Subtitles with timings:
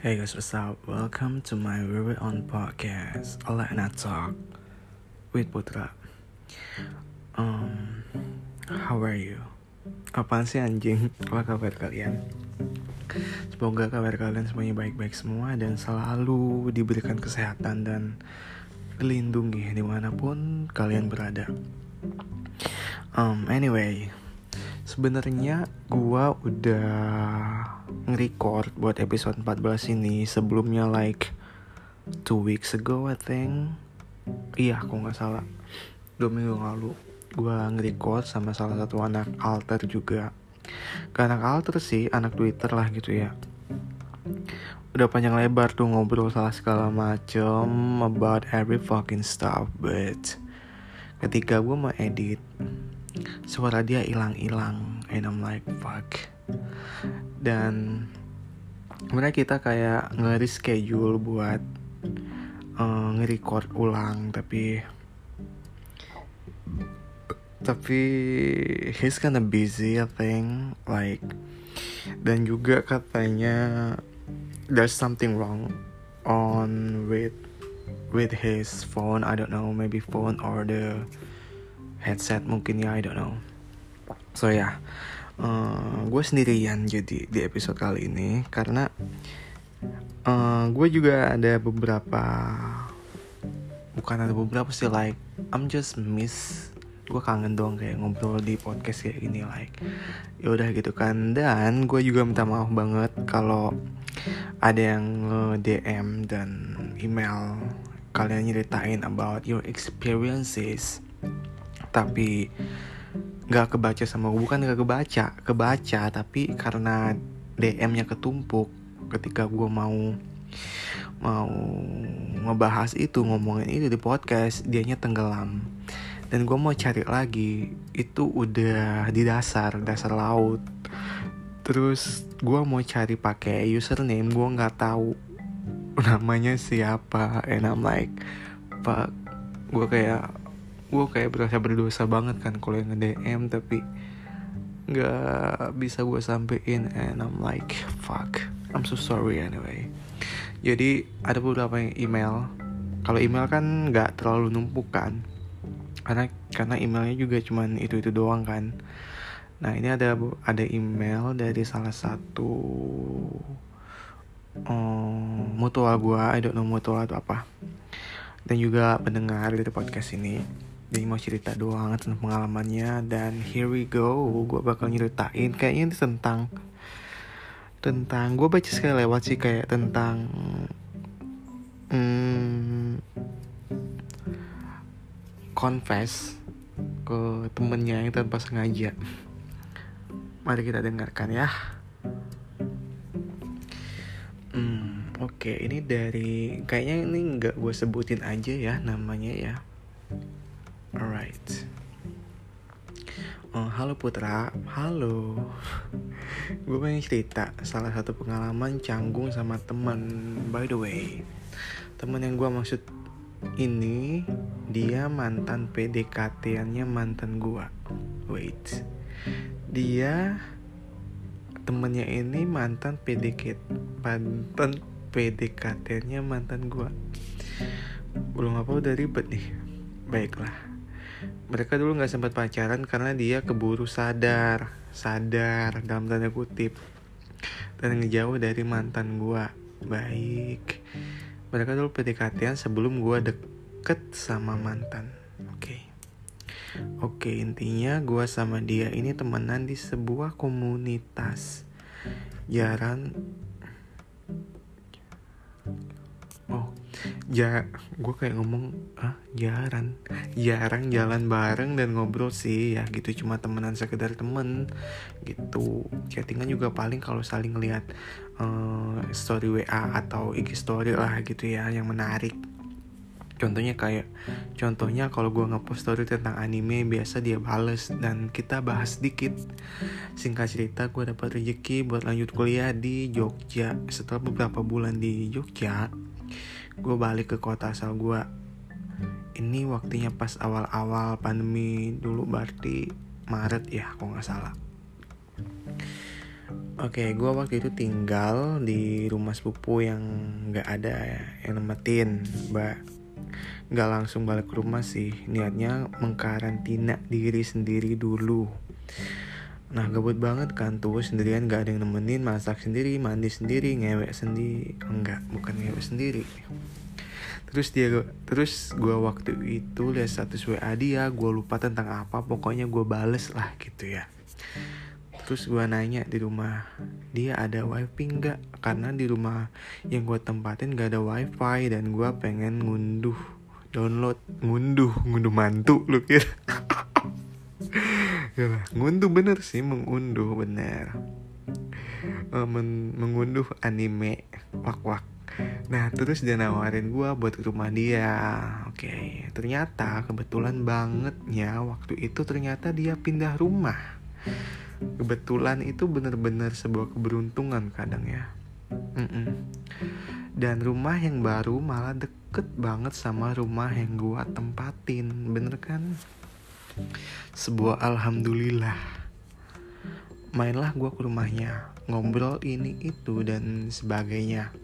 [0.00, 0.80] Hey guys, what's up?
[0.88, 4.32] Welcome to my very own podcast, Alana Talk
[5.36, 5.92] with Putra.
[7.36, 8.00] Um,
[8.64, 9.44] how are you?
[10.16, 11.12] Apaan sih anjing?
[11.28, 12.16] Apa kabar kalian?
[13.52, 18.16] Semoga kabar kalian semuanya baik-baik semua dan selalu diberikan kesehatan dan
[18.96, 21.44] dilindungi di mana pun kalian berada.
[23.12, 24.08] Um, anyway,
[24.88, 26.86] sebenarnya gua udah
[28.06, 30.22] nge-record buat episode 14 ini.
[30.22, 31.34] Sebelumnya like
[32.22, 33.74] two weeks ago I think.
[34.54, 35.42] Iya aku nggak salah.
[36.14, 36.94] Dua minggu lalu.
[37.34, 40.30] Gue nge-record sama salah satu anak alter juga.
[41.10, 43.34] Gak anak alter sih anak twitter lah gitu ya.
[44.94, 50.38] Udah panjang lebar tuh ngobrol salah segala macem about every fucking stuff but
[51.18, 52.38] ketika gue mau edit
[53.44, 56.16] suara dia hilang-hilang and I'm like fuck.
[57.42, 58.06] Dan
[59.10, 61.62] sebenarnya kita kayak nge-reschedule buat
[62.78, 64.80] uh, nge-record ulang tapi
[67.60, 68.02] tapi
[68.96, 71.20] he's kinda busy I think like
[72.24, 73.98] dan juga katanya
[74.72, 75.68] there's something wrong
[76.24, 77.36] on with
[78.10, 79.22] with his phone.
[79.22, 81.04] I don't know maybe phone or the
[82.00, 83.36] headset mungkin ya I don't know
[84.34, 84.54] so ya.
[84.54, 84.74] Yeah
[85.40, 88.92] uh, gue sendirian jadi di episode kali ini karena
[90.24, 92.24] uh, eh, gue juga ada beberapa
[93.96, 95.18] bukan ada beberapa sih like
[95.50, 96.68] I'm just miss
[97.10, 99.74] gue kangen dong kayak ngobrol di podcast kayak gini like
[100.38, 101.34] yaudah gitu kan.
[101.34, 103.74] Dan gue juga minta maaf banget kalau
[104.62, 105.04] ada yang
[105.58, 107.58] DM dan email
[108.14, 111.02] kalian nyeritain about your experiences.
[111.90, 112.46] Tapi
[113.50, 117.18] nggak kebaca sama gue bukan nggak kebaca kebaca tapi karena
[117.58, 118.70] DM-nya ketumpuk
[119.10, 120.14] ketika gue mau
[121.20, 121.52] mau
[122.40, 125.60] ngebahas itu ngomongin itu di podcast dianya tenggelam.
[126.30, 130.62] Dan gue mau cari lagi itu udah di dasar dasar laut.
[131.66, 135.12] Terus gue mau cari pakai username gue nggak tahu
[136.08, 137.44] namanya siapa.
[137.44, 138.10] And I'm like
[138.80, 139.12] pak
[139.70, 140.39] gue kayak
[140.90, 143.78] gue kayak berasa berdosa banget kan kalau yang nge-DM tapi
[144.90, 148.42] nggak bisa gue sampein and I'm like fuck.
[148.74, 149.86] I'm so sorry anyway.
[150.66, 152.50] Jadi ada beberapa email.
[153.06, 155.22] Kalau email kan nggak terlalu numpuk kan.
[156.02, 158.74] Karena karena emailnya juga cuman itu itu doang kan.
[159.62, 162.50] Nah ini ada ada email dari salah satu
[164.66, 167.46] um, mutual gue I don't know mutual itu apa.
[168.42, 170.42] Dan juga pendengar dari podcast ini
[170.90, 173.06] jadi mau cerita doang tentang pengalamannya.
[173.06, 174.26] Dan here we go.
[174.42, 176.50] Gue bakal nyeritain kayaknya ini tentang
[177.78, 180.26] tentang gue baca sekali lewat sih kayak tentang
[181.94, 183.00] hmm,
[185.54, 186.34] confess
[187.06, 188.90] ke temennya yang tanpa sengaja.
[190.42, 191.46] Mari kita dengarkan ya.
[194.50, 199.69] Hmm, oke okay, ini dari kayaknya ini nggak gue sebutin aja ya namanya ya
[200.90, 201.70] Alright.
[203.54, 205.38] Oh, halo Putra, halo.
[206.66, 210.02] gue pengen cerita salah satu pengalaman canggung sama teman.
[210.50, 211.22] By the way,
[211.94, 212.82] teman yang gue maksud
[213.54, 214.26] ini
[214.66, 217.62] dia mantan PDKT-nya mantan gue.
[218.26, 218.82] Wait,
[219.70, 220.42] dia
[221.70, 223.62] temennya ini mantan PDKT
[224.02, 224.82] mantan
[225.14, 226.90] PDKT-nya mantan gue.
[228.34, 229.46] Belum apa udah ribet nih.
[230.10, 230.69] Baiklah
[231.50, 236.74] mereka dulu nggak sempat pacaran karena dia keburu sadar sadar dalam tanda kutip
[237.80, 239.48] dan ngejauh dari mantan gua.
[239.80, 240.84] Baik.
[241.50, 245.08] Mereka dulu PDKT sebelum gua deket sama mantan.
[245.56, 245.56] Oke.
[245.56, 245.82] Okay.
[247.00, 251.64] oke okay, intinya gua sama dia ini temenan di sebuah komunitas.
[252.50, 253.14] Jarang
[257.30, 257.66] ja
[257.96, 259.96] gue kayak ngomong ah jarang.
[260.34, 262.76] Jarang jalan bareng dan ngobrol sih.
[262.76, 263.24] Ya gitu.
[263.24, 264.68] Cuma temenan sekedar temen
[265.24, 265.88] gitu.
[266.12, 267.84] Chattingan juga paling kalau saling lihat
[268.40, 272.34] uh, story WA atau IG story lah gitu ya yang menarik.
[273.40, 274.04] Contohnya kayak
[274.52, 279.32] contohnya kalau gue ngepost story tentang anime biasa dia bales dan kita bahas dikit.
[280.12, 283.80] Singkat cerita gue dapat rezeki buat lanjut kuliah di Jogja.
[283.88, 285.88] Setelah beberapa bulan di Jogja
[286.80, 288.20] gue balik ke kota asal gue
[289.36, 292.88] ini waktunya pas awal-awal pandemi dulu berarti
[293.28, 294.52] Maret ya kok nggak salah
[296.80, 300.00] Oke, okay, gue waktu itu tinggal di rumah sepupu yang
[300.48, 302.80] nggak ada yang nemetin, mbak.
[303.68, 308.48] Nggak langsung balik ke rumah sih, niatnya mengkarantina diri sendiri dulu.
[309.70, 314.10] Nah gabut banget kan tuh sendirian gak ada yang nemenin masak sendiri mandi sendiri ngewek
[314.10, 314.74] sendiri.
[314.90, 316.24] Enggak bukan ngewek sendiri.
[317.50, 317.86] Terus dia
[318.26, 323.30] terus gue waktu itu lihat status WA dia gue lupa tentang apa pokoknya gue bales
[323.30, 324.10] lah gitu ya.
[325.26, 326.66] Terus gue nanya di rumah
[327.14, 328.62] dia ada wifi nggak?
[328.62, 329.46] Karena di rumah
[329.86, 333.18] yang gue tempatin gak ada wifi dan gue pengen ngunduh
[333.70, 336.26] download ngunduh ngunduh mantu lu kira
[338.76, 340.94] ngunduh bener sih mengunduh bener.
[342.30, 344.24] Uh, men mengunduh anime
[344.62, 345.04] wak wak
[345.70, 348.10] Nah terus dia nawarin gue buat ke rumah dia.
[348.66, 349.08] Oke okay.
[349.32, 353.78] ternyata kebetulan banget ya Waktu itu ternyata dia pindah rumah.
[354.80, 358.24] Kebetulan itu benar-benar sebuah keberuntungan kadang ya.
[358.70, 359.26] Mm-mm.
[360.38, 365.98] dan rumah yang baru malah deket banget sama rumah yang gua tempatin bener kan
[367.34, 368.76] sebuah alhamdulillah.
[370.30, 374.54] Mainlah gua ke rumahnya ngobrol ini itu dan sebagainya.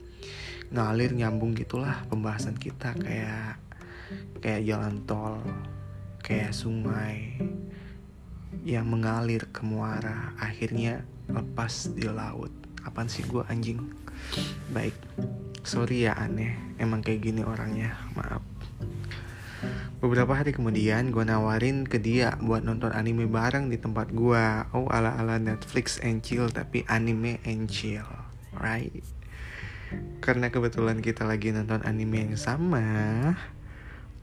[0.70, 3.58] Ngalir nyambung gitulah pembahasan kita kayak
[4.38, 5.42] kayak jalan tol
[6.22, 7.38] kayak sungai
[8.66, 12.50] yang mengalir ke muara akhirnya lepas di laut.
[12.86, 13.82] Apaan sih gue anjing?
[14.70, 14.94] Baik
[15.66, 16.54] sorry ya aneh.
[16.78, 18.55] Emang kayak gini orangnya maaf
[19.96, 24.44] Beberapa hari kemudian gue nawarin ke dia buat nonton anime bareng di tempat gue
[24.76, 28.04] Oh ala-ala Netflix and chill tapi anime and chill.
[28.52, 29.00] Right?
[30.20, 32.84] Karena kebetulan kita lagi nonton anime yang sama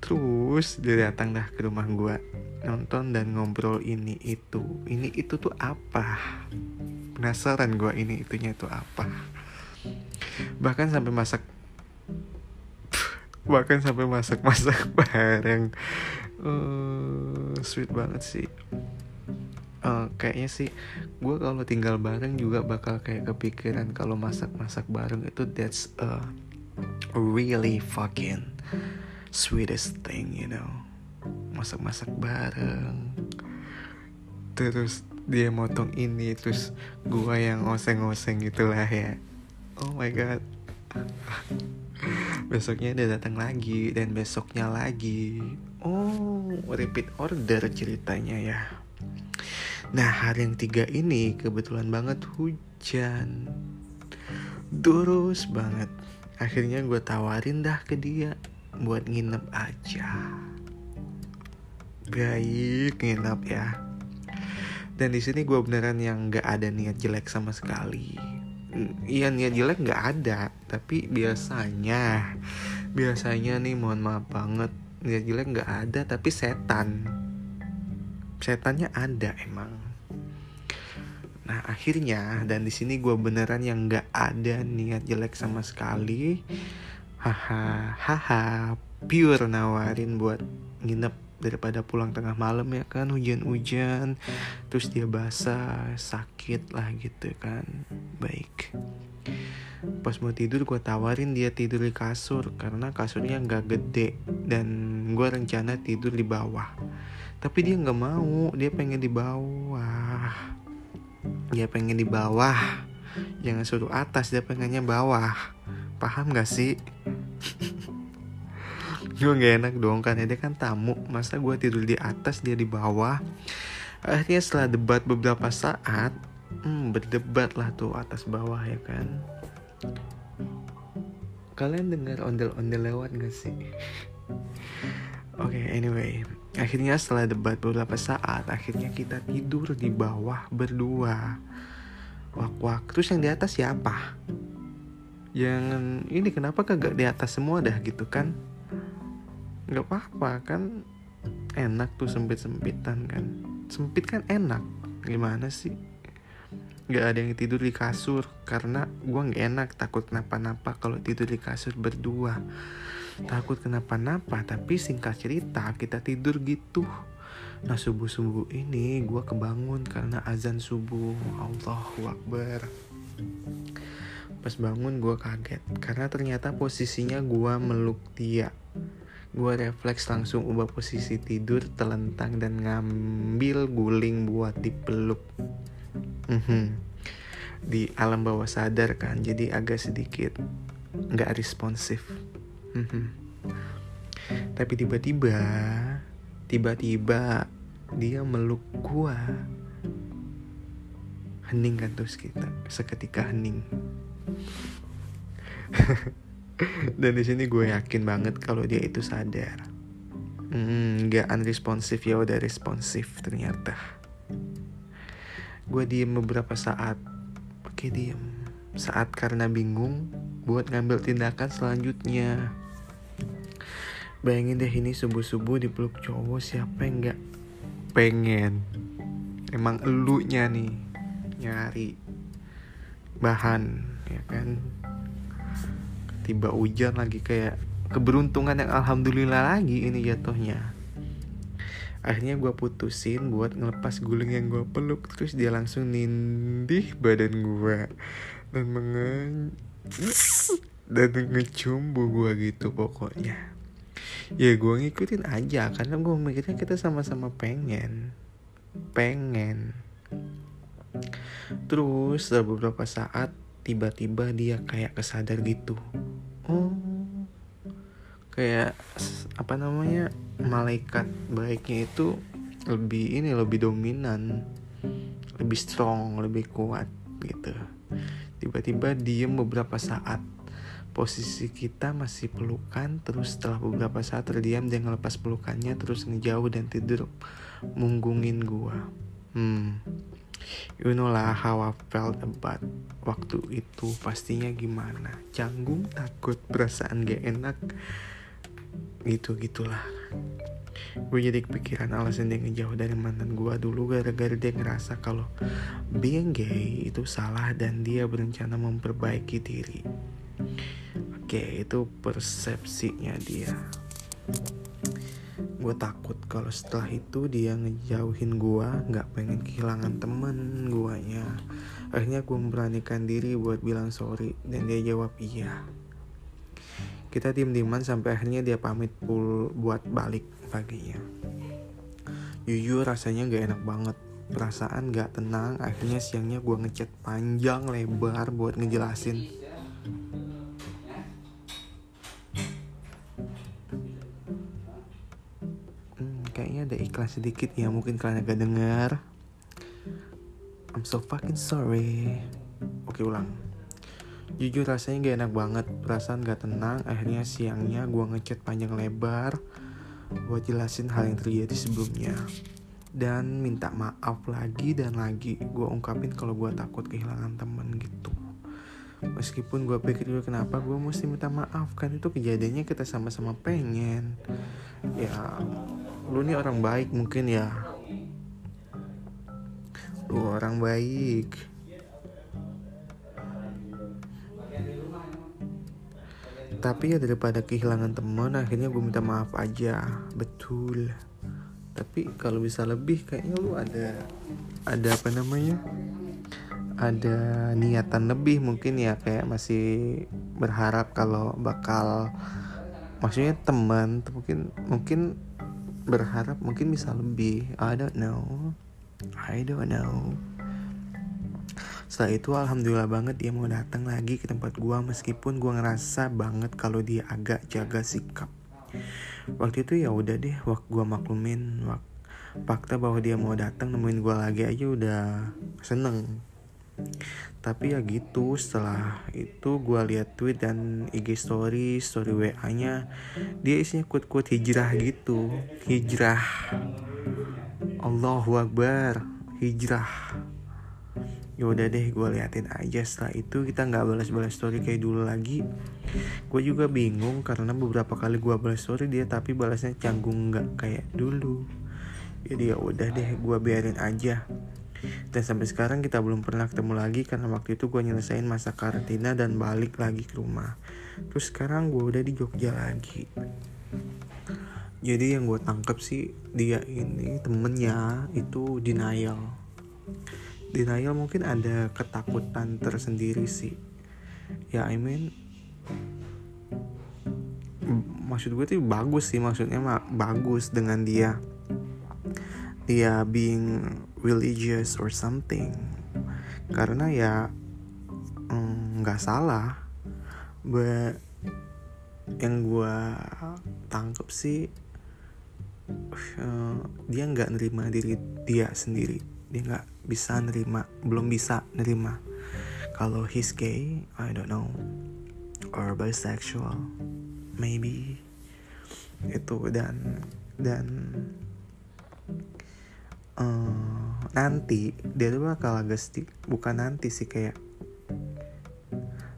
[0.03, 2.19] Terus dia datang dah ke rumah gue
[2.63, 4.63] Nonton dan ngobrol ini itu.
[4.87, 6.15] Ini itu tuh apa?
[7.17, 9.03] Penasaran gue ini itunya itu apa.
[10.63, 11.43] Bahkan sampai masak
[13.43, 15.75] Bahkan sampai masak-masak bareng
[16.43, 18.47] uh, Sweet banget sih.
[19.83, 20.69] Uh, Kayaknya sih
[21.19, 26.23] Gue kalau tinggal bareng juga bakal kayak kepikiran Kalau masak-masak bareng itu That's a
[27.13, 28.53] really fucking
[29.33, 30.69] sweetest thing you know.
[31.57, 33.11] Masak-masak bareng.
[34.53, 36.69] Terus dia motong ini terus
[37.09, 39.17] gua yang oseng-oseng gitulah ya.
[39.81, 40.39] Oh my god
[42.47, 45.41] besoknya dia datang lagi dan besoknya lagi.
[45.81, 48.59] Oh repeat order ceritanya ya.
[49.93, 53.47] Nah hari yang tiga ini kebetulan banget hujan.
[54.73, 55.89] Terus banget.
[56.41, 58.35] Akhirnya gue tawarin dah ke dia
[58.73, 60.09] buat nginep aja.
[62.09, 63.79] Baik nginep ya.
[64.93, 68.42] Dan di sini gue beneran yang nggak ada niat jelek sama sekali
[69.05, 72.33] iya niat jelek nggak ada tapi biasanya
[72.93, 74.71] biasanya nih mohon maaf banget
[75.03, 77.03] niat jelek nggak ada tapi setan.
[78.39, 79.71] Setannya ada emang.
[81.43, 86.39] Nah akhirnya dan di sini gue beneran yang nggak ada niat jelek sama sekali
[87.19, 88.75] haha haha
[89.07, 90.39] pure nawarin buat
[90.83, 93.11] nginep daripada pulang tengah malam ya kan?
[93.11, 94.15] Hujan-hujan
[94.71, 97.67] terus dia basah sakit lah gitu kan.
[98.23, 98.71] Baik.
[99.99, 104.15] Pas mau tidur gue tawarin dia tidur di kasur karena kasurnya nggak gede
[104.47, 104.67] dan
[105.11, 106.71] gue rencana tidur di bawah.
[107.43, 110.31] Tapi dia nggak mau dia pengen di bawah.
[111.51, 112.87] Dia pengen di bawah.
[113.43, 115.35] Jangan suruh atas dia pengennya bawah.
[115.99, 116.75] Paham gak sih
[119.23, 120.19] gue gak enak dong kan.
[120.19, 120.99] Dia kan tamu.
[121.07, 123.23] Masa gue tidur di atas dia di bawah.
[124.03, 126.11] Akhirnya setelah debat beberapa saat
[126.67, 129.07] hmm, berdebat lah tuh atas bawah ya kan.
[131.55, 133.55] Kalian dengar ondel-ondel lewat gak sih?
[135.39, 136.21] Oke, okay, anyway,
[136.59, 141.41] akhirnya setelah debat beberapa saat, akhirnya kita tidur di bawah berdua.
[142.37, 144.17] Wak-wak, terus yang di atas siapa?
[145.33, 148.37] jangan ini kenapa kagak di atas semua dah gitu kan
[149.73, 150.85] nggak apa-apa kan
[151.57, 153.25] enak tuh sempit sempitan kan.
[153.73, 154.61] Sempit kan enak
[155.01, 155.73] gimana sih?
[156.85, 161.41] Nggak ada yang tidur di kasur karena gue nggak enak takut kenapa-napa kalau tidur di
[161.41, 162.37] kasur berdua.
[163.25, 166.85] Takut kenapa-napa tapi singkat cerita kita tidur gitu.
[167.65, 171.17] Nah subuh subuh ini gue kebangun karena azan subuh.
[171.41, 172.69] Allahu Akbar.
[174.43, 178.51] Pas bangun gue kaget karena ternyata posisinya gue meluk dia.
[179.33, 185.21] Gue refleks langsung ubah posisi tidur, telentang dan ngambil guling buat dipeluk.
[186.29, 186.65] -hmm.
[187.63, 190.35] di alam bawah sadar kan jadi agak sedikit
[190.93, 192.03] nggak responsif
[192.73, 193.03] Mhm.
[194.57, 195.37] tapi tiba-tiba
[196.49, 197.47] tiba-tiba
[197.93, 199.15] dia meluk gua
[201.47, 203.61] hening kan terus kita seketika hening
[207.01, 209.57] dan di sini gue yakin banget kalau dia itu sadar.
[210.53, 213.73] Hmm, nggak unresponsif ya udah responsif ternyata.
[215.65, 216.99] Gue diem beberapa saat.
[217.65, 218.19] Oke diem.
[218.77, 220.13] Saat karena bingung
[220.45, 222.53] buat ngambil tindakan selanjutnya.
[224.21, 227.19] Bayangin deh ini subuh subuh dipeluk cowok siapa yang nggak
[227.91, 228.63] pengen?
[229.51, 230.71] Emang elunya nih
[231.43, 231.99] nyari
[233.19, 234.59] bahan ya kan
[236.23, 237.59] tiba hujan lagi kayak
[237.91, 240.73] keberuntungan yang alhamdulillah lagi ini jatuhnya.
[242.03, 247.79] Akhirnya gue putusin buat ngelepas guling yang gue peluk terus dia langsung nindih badan gue
[248.51, 249.55] dan mengen
[250.91, 253.53] dan ngecumbu gue gitu pokoknya.
[254.35, 258.11] Ya gue ngikutin aja karena gue mikirnya kita sama-sama pengen.
[258.91, 259.71] Pengen.
[261.69, 263.31] Terus beberapa saat
[263.63, 265.79] tiba-tiba dia kayak kesadar gitu.
[266.51, 266.75] Oh.
[268.35, 268.75] Kayak
[269.39, 272.19] apa namanya malaikat baiknya itu
[272.67, 274.43] lebih ini lebih dominan
[275.39, 276.87] lebih strong lebih kuat
[277.23, 277.55] gitu.
[278.43, 280.19] Tiba-tiba diem beberapa saat
[280.93, 286.67] posisi kita masih pelukan terus setelah beberapa saat terdiam dia ngelepas pelukannya terus ngejauh dan
[286.67, 287.07] tidur
[287.73, 288.91] munggungin gua.
[289.33, 289.81] Hmm
[290.81, 292.63] you know lah how I felt about
[293.03, 293.91] waktu itu.
[294.01, 295.19] Pastinya gimana?
[295.35, 297.57] Canggung takut perasaan gak enak.
[299.03, 299.83] Gitu gitulah
[300.93, 305.25] gue jadi kepikiran alasan dia ngejauh dari mantan gue dulu gara-gara dia ngerasa kalau
[305.89, 309.81] being gay itu salah dan dia berencana memperbaiki diri.
[311.17, 313.53] Oke itu persepsinya dia
[315.63, 321.23] gue takut kalau setelah itu dia ngejauhin gue nggak pengen kehilangan temen guanya
[321.95, 325.63] akhirnya gue memberanikan diri buat bilang sorry dan dia jawab iya.
[327.13, 330.97] Kita diem-dieman sampai akhirnya dia pamit pul buat balik paginya.
[332.49, 333.97] Jujur rasanya gak enak banget.
[334.33, 339.29] Perasaan gak tenang akhirnya siangnya gue ngechat panjang lebar buat ngejelasin
[346.93, 349.01] iklan sedikit ya mungkin kalian agak dengar.
[350.77, 352.21] I'm so fucking sorry.
[352.85, 353.25] Oke ulang.
[354.37, 355.65] Jujur rasanya gak enak banget.
[355.81, 356.85] Perasaan gak tenang.
[356.85, 359.41] Akhirnya siangnya gue ngechat panjang lebar
[360.29, 362.13] Buat jelasin hal yang terjadi sebelumnya.
[362.93, 368.13] Dan minta maaf lagi dan lagi Gue ungkapin kalau gue takut kehilangan temen gitu.
[369.01, 374.13] Meskipun gue pikir juga kenapa gue mesti minta maaf Kan itu kejadiannya kita sama-sama pengen.
[374.93, 375.41] Ya
[376.13, 377.49] Lu nih orang baik mungkin ya.
[380.13, 381.33] Lu orang baik.
[386.61, 390.05] Tapi ya daripada kehilangan teman akhirnya gue minta maaf aja.
[390.13, 390.93] Betul.
[391.73, 394.05] Tapi kalau bisa lebih kayaknya lu ada
[394.69, 395.57] ada apa namanya?
[396.77, 397.17] Ada
[397.57, 400.05] niatan lebih mungkin ya kayak masih
[400.37, 402.13] berharap kalau bakal
[403.01, 404.99] maksudnya teman mungkin mungkin
[405.83, 408.55] berharap mungkin bisa lebih I don't know
[409.15, 410.15] I don't know
[411.93, 416.57] setelah itu alhamdulillah banget dia mau datang lagi ke tempat gua meskipun gua ngerasa banget
[416.57, 418.33] kalau dia agak jaga sikap.
[419.37, 421.85] Waktu itu ya udah deh, waktu gua maklumin wak
[422.49, 425.01] fakta bahwa dia mau datang nemuin gua lagi aja udah
[425.61, 426.17] seneng.
[427.43, 432.87] Tapi ya gitu, setelah itu gua lihat tweet dan IG story, story WA-nya
[433.43, 435.27] dia isinya quote-quote hijrah gitu.
[435.67, 436.23] Hijrah.
[437.83, 439.03] Allahu Akbar.
[439.43, 439.89] Hijrah
[441.33, 445.41] ya udah deh gue liatin aja setelah itu kita nggak balas-balas story kayak dulu lagi
[446.29, 450.85] gue juga bingung karena beberapa kali gue balas story dia tapi balasnya canggung nggak kayak
[450.93, 451.41] dulu
[452.23, 454.29] jadi ya udah deh gue biarin aja
[455.11, 459.15] dan sampai sekarang kita belum pernah ketemu lagi karena waktu itu gue nyelesain masa karantina
[459.15, 460.59] dan balik lagi ke rumah.
[461.09, 463.07] Terus sekarang gue udah di Jogja lagi.
[464.83, 469.31] Jadi yang gue tangkep sih dia ini temennya itu denial.
[470.51, 473.55] Denial mungkin ada ketakutan tersendiri sih.
[474.51, 475.15] Ya I mean
[478.03, 481.23] maksud gue tuh bagus sih maksudnya mah bagus dengan dia.
[482.67, 483.63] Dia being
[484.03, 485.55] religious or something.
[486.51, 487.13] Karena ya
[488.83, 489.57] nggak mm, salah.
[490.43, 490.99] But
[492.19, 492.77] yang gue
[493.71, 494.51] tangkep sih
[496.19, 496.59] uh,
[496.91, 497.95] dia nggak nerima diri
[498.27, 498.99] dia sendiri.
[499.31, 501.97] Dia nggak bisa nerima belum bisa nerima.
[502.75, 504.51] Kalau he's gay I don't know.
[505.55, 506.59] Or bisexual
[507.39, 508.03] maybe.
[509.07, 510.03] Itu dan
[510.35, 510.67] dan
[513.17, 513.82] uh,
[514.13, 515.81] nanti dia tuh bakal agak
[516.29, 517.33] bukan nanti sih kayak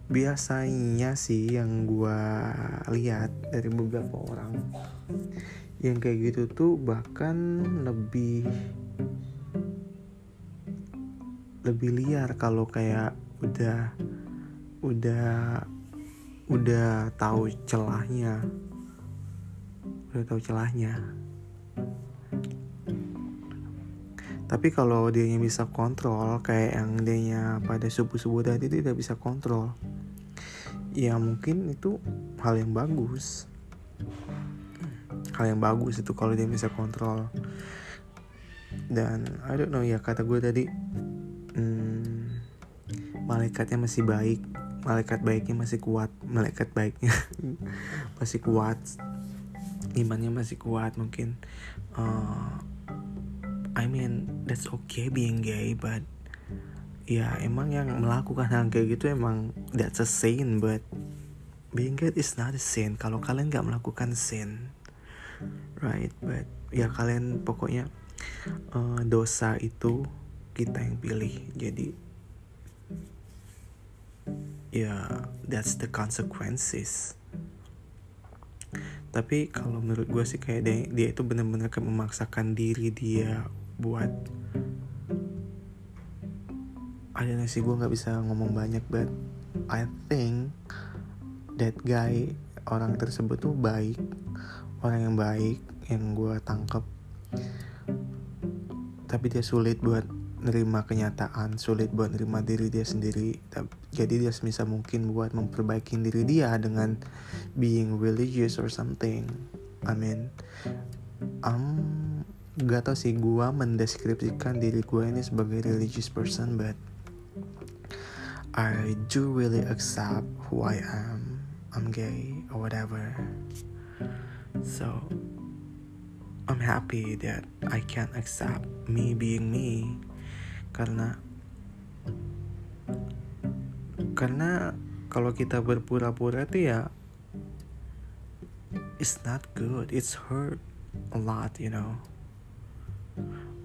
[0.08, 2.20] biasanya sih yang gue
[2.96, 4.56] lihat dari beberapa orang
[5.84, 8.48] yang kayak gitu tuh bahkan lebih
[11.66, 13.92] lebih liar kalau kayak udah
[14.86, 15.66] udah
[16.46, 18.46] udah tahu celahnya
[20.14, 20.94] udah tahu celahnya
[24.46, 29.18] tapi kalau dia yang bisa kontrol kayak yang dia pada subuh subuh tadi tidak bisa
[29.18, 29.74] kontrol.
[30.94, 31.98] Ya mungkin itu
[32.46, 33.50] hal yang bagus.
[35.34, 37.26] Hal yang bagus itu kalau dia bisa kontrol.
[38.86, 40.64] Dan I don't know ya kata gue tadi
[41.58, 42.22] hmm,
[43.26, 44.46] malaikatnya masih baik
[44.86, 47.10] malaikat baiknya masih kuat malaikat baiknya
[48.22, 48.78] masih kuat
[49.98, 51.34] imannya masih kuat mungkin.
[51.98, 52.62] Uh,
[53.76, 56.02] I mean that's okay being gay but
[57.06, 60.82] ya emang yang melakukan hal kayak gitu emang that's a sin but
[61.76, 62.96] being gay is not a sin.
[62.96, 64.72] Kalau kalian nggak melakukan sin
[65.84, 66.12] right?
[66.24, 67.88] But ya kalian pokoknya
[68.72, 70.06] uh, dosa itu
[70.56, 71.36] kita yang pilih.
[71.56, 71.88] Jadi
[74.72, 77.16] ya that's the consequences.
[79.16, 83.48] Tapi kalau menurut gue sih kayak dia, dia itu benar-benar kayak memaksakan diri dia
[83.80, 84.12] buat
[87.16, 89.08] ada sih gue nggak bisa ngomong banyak but
[89.72, 90.52] I think
[91.56, 92.36] that guy
[92.68, 93.98] orang tersebut tuh baik.
[94.84, 95.58] Orang yang baik
[95.90, 96.84] yang gue tangkep.
[99.06, 100.06] Tapi dia sulit buat
[100.46, 103.34] nerima kenyataan sulit buat nerima diri dia sendiri.
[103.90, 107.02] Jadi dia sebisa mungkin buat memperbaiki diri dia dengan
[107.58, 109.26] being religious or something.
[109.86, 110.30] I mean
[111.42, 112.05] um
[112.56, 116.80] gak tau sih gue mendeskripsikan diri gue ini sebagai religious person but
[118.56, 121.44] I do really accept who I am.
[121.76, 123.12] I'm gay or whatever.
[124.64, 125.04] So
[126.48, 130.00] I'm happy that I can accept me being me
[130.72, 131.20] karena
[134.16, 134.72] karena
[135.12, 136.80] kalau kita berpura-pura tuh ya
[139.04, 140.64] it's not good it's hurt
[141.12, 142.00] a lot you know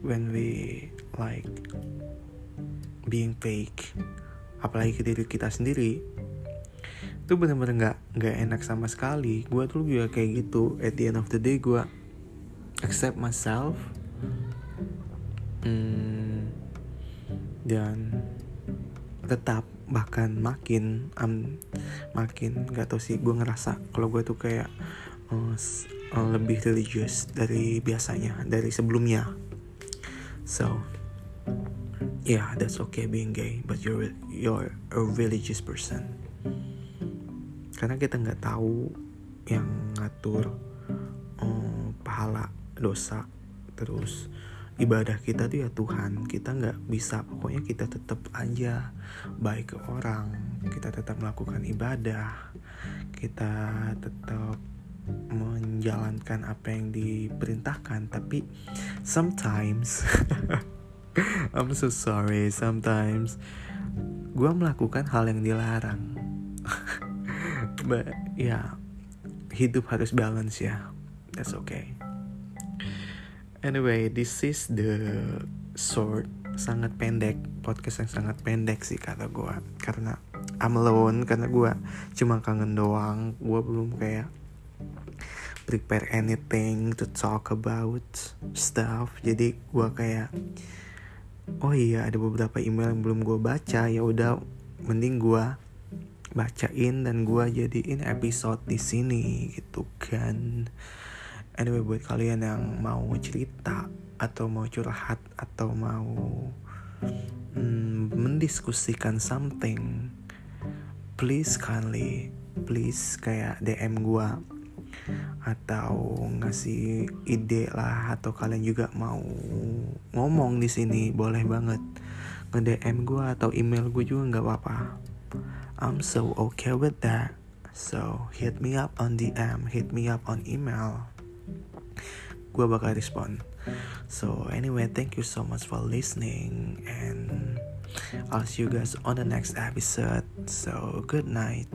[0.01, 1.47] when we like
[3.07, 3.93] being fake
[4.61, 6.01] apalagi ke diri kita sendiri
[7.31, 9.47] itu bener-bener nggak nggak enak sama sekali.
[9.47, 10.75] Gue tuh juga kayak gitu.
[10.83, 11.79] At the end of the day gue
[12.83, 13.79] accept myself
[15.63, 16.49] hmm,
[17.63, 18.25] dan
[19.29, 21.59] tetap bahkan makin um,
[22.15, 24.71] makin nggak tau sih gue ngerasa kalau gue tuh kayak
[25.31, 29.27] uh, lebih religious dari biasanya dari sebelumnya.
[30.43, 30.83] So
[32.27, 36.07] yeah that's okay being gay but you're you're a religious person.
[37.79, 38.93] Karena kita nggak tahu
[39.49, 39.67] yang
[39.97, 40.53] ngatur
[41.41, 43.25] um, pahala dosa
[43.75, 44.29] terus
[44.81, 46.25] ibadah kita tuh ya Tuhan.
[46.29, 48.93] Kita nggak bisa pokoknya kita tetap aja
[49.41, 50.33] baik ke orang.
[50.69, 52.53] Kita tetap melakukan ibadah.
[53.13, 53.53] Kita
[54.01, 54.70] tetap
[55.31, 58.45] menjalankan apa yang diperintahkan tapi
[59.07, 60.05] sometimes
[61.57, 63.41] I'm so sorry sometimes
[64.35, 66.17] gue melakukan hal yang dilarang.
[67.89, 68.67] But ya yeah,
[69.51, 70.95] hidup harus balance ya.
[71.35, 71.93] That's okay.
[73.61, 74.97] Anyway this is the
[75.77, 80.19] short sangat pendek podcast yang sangat pendek sih kata gue karena
[80.61, 81.73] I'm alone karena gue
[82.17, 83.35] cuma kangen doang.
[83.43, 84.40] Gue belum kayak
[85.71, 88.03] prepare anything to talk about
[88.59, 89.15] stuff.
[89.23, 90.35] Jadi gue kayak
[91.63, 93.87] oh iya ada beberapa email yang belum gue baca.
[93.87, 94.43] Ya udah
[94.83, 95.45] mending gue
[96.35, 100.67] bacain dan gue jadiin episode di sini gitu kan.
[101.55, 103.87] Anyway buat kalian yang mau cerita
[104.19, 106.11] atau mau curhat atau mau
[107.55, 110.11] hmm, mendiskusikan something
[111.17, 112.33] please kindly
[112.65, 114.29] please kayak DM gue
[115.43, 119.21] atau ngasih ide lah atau kalian juga mau
[120.15, 121.83] ngomong di sini boleh banget
[122.51, 124.77] nge DM gue atau email gue juga nggak apa-apa
[125.81, 127.33] I'm so okay with that.
[127.73, 131.09] So hit me up on DM, hit me up on email.
[132.53, 133.41] Gue bakal respon.
[134.05, 137.57] So anyway, thank you so much for listening and
[138.29, 140.29] I'll see you guys on the next episode.
[140.53, 141.73] So good night.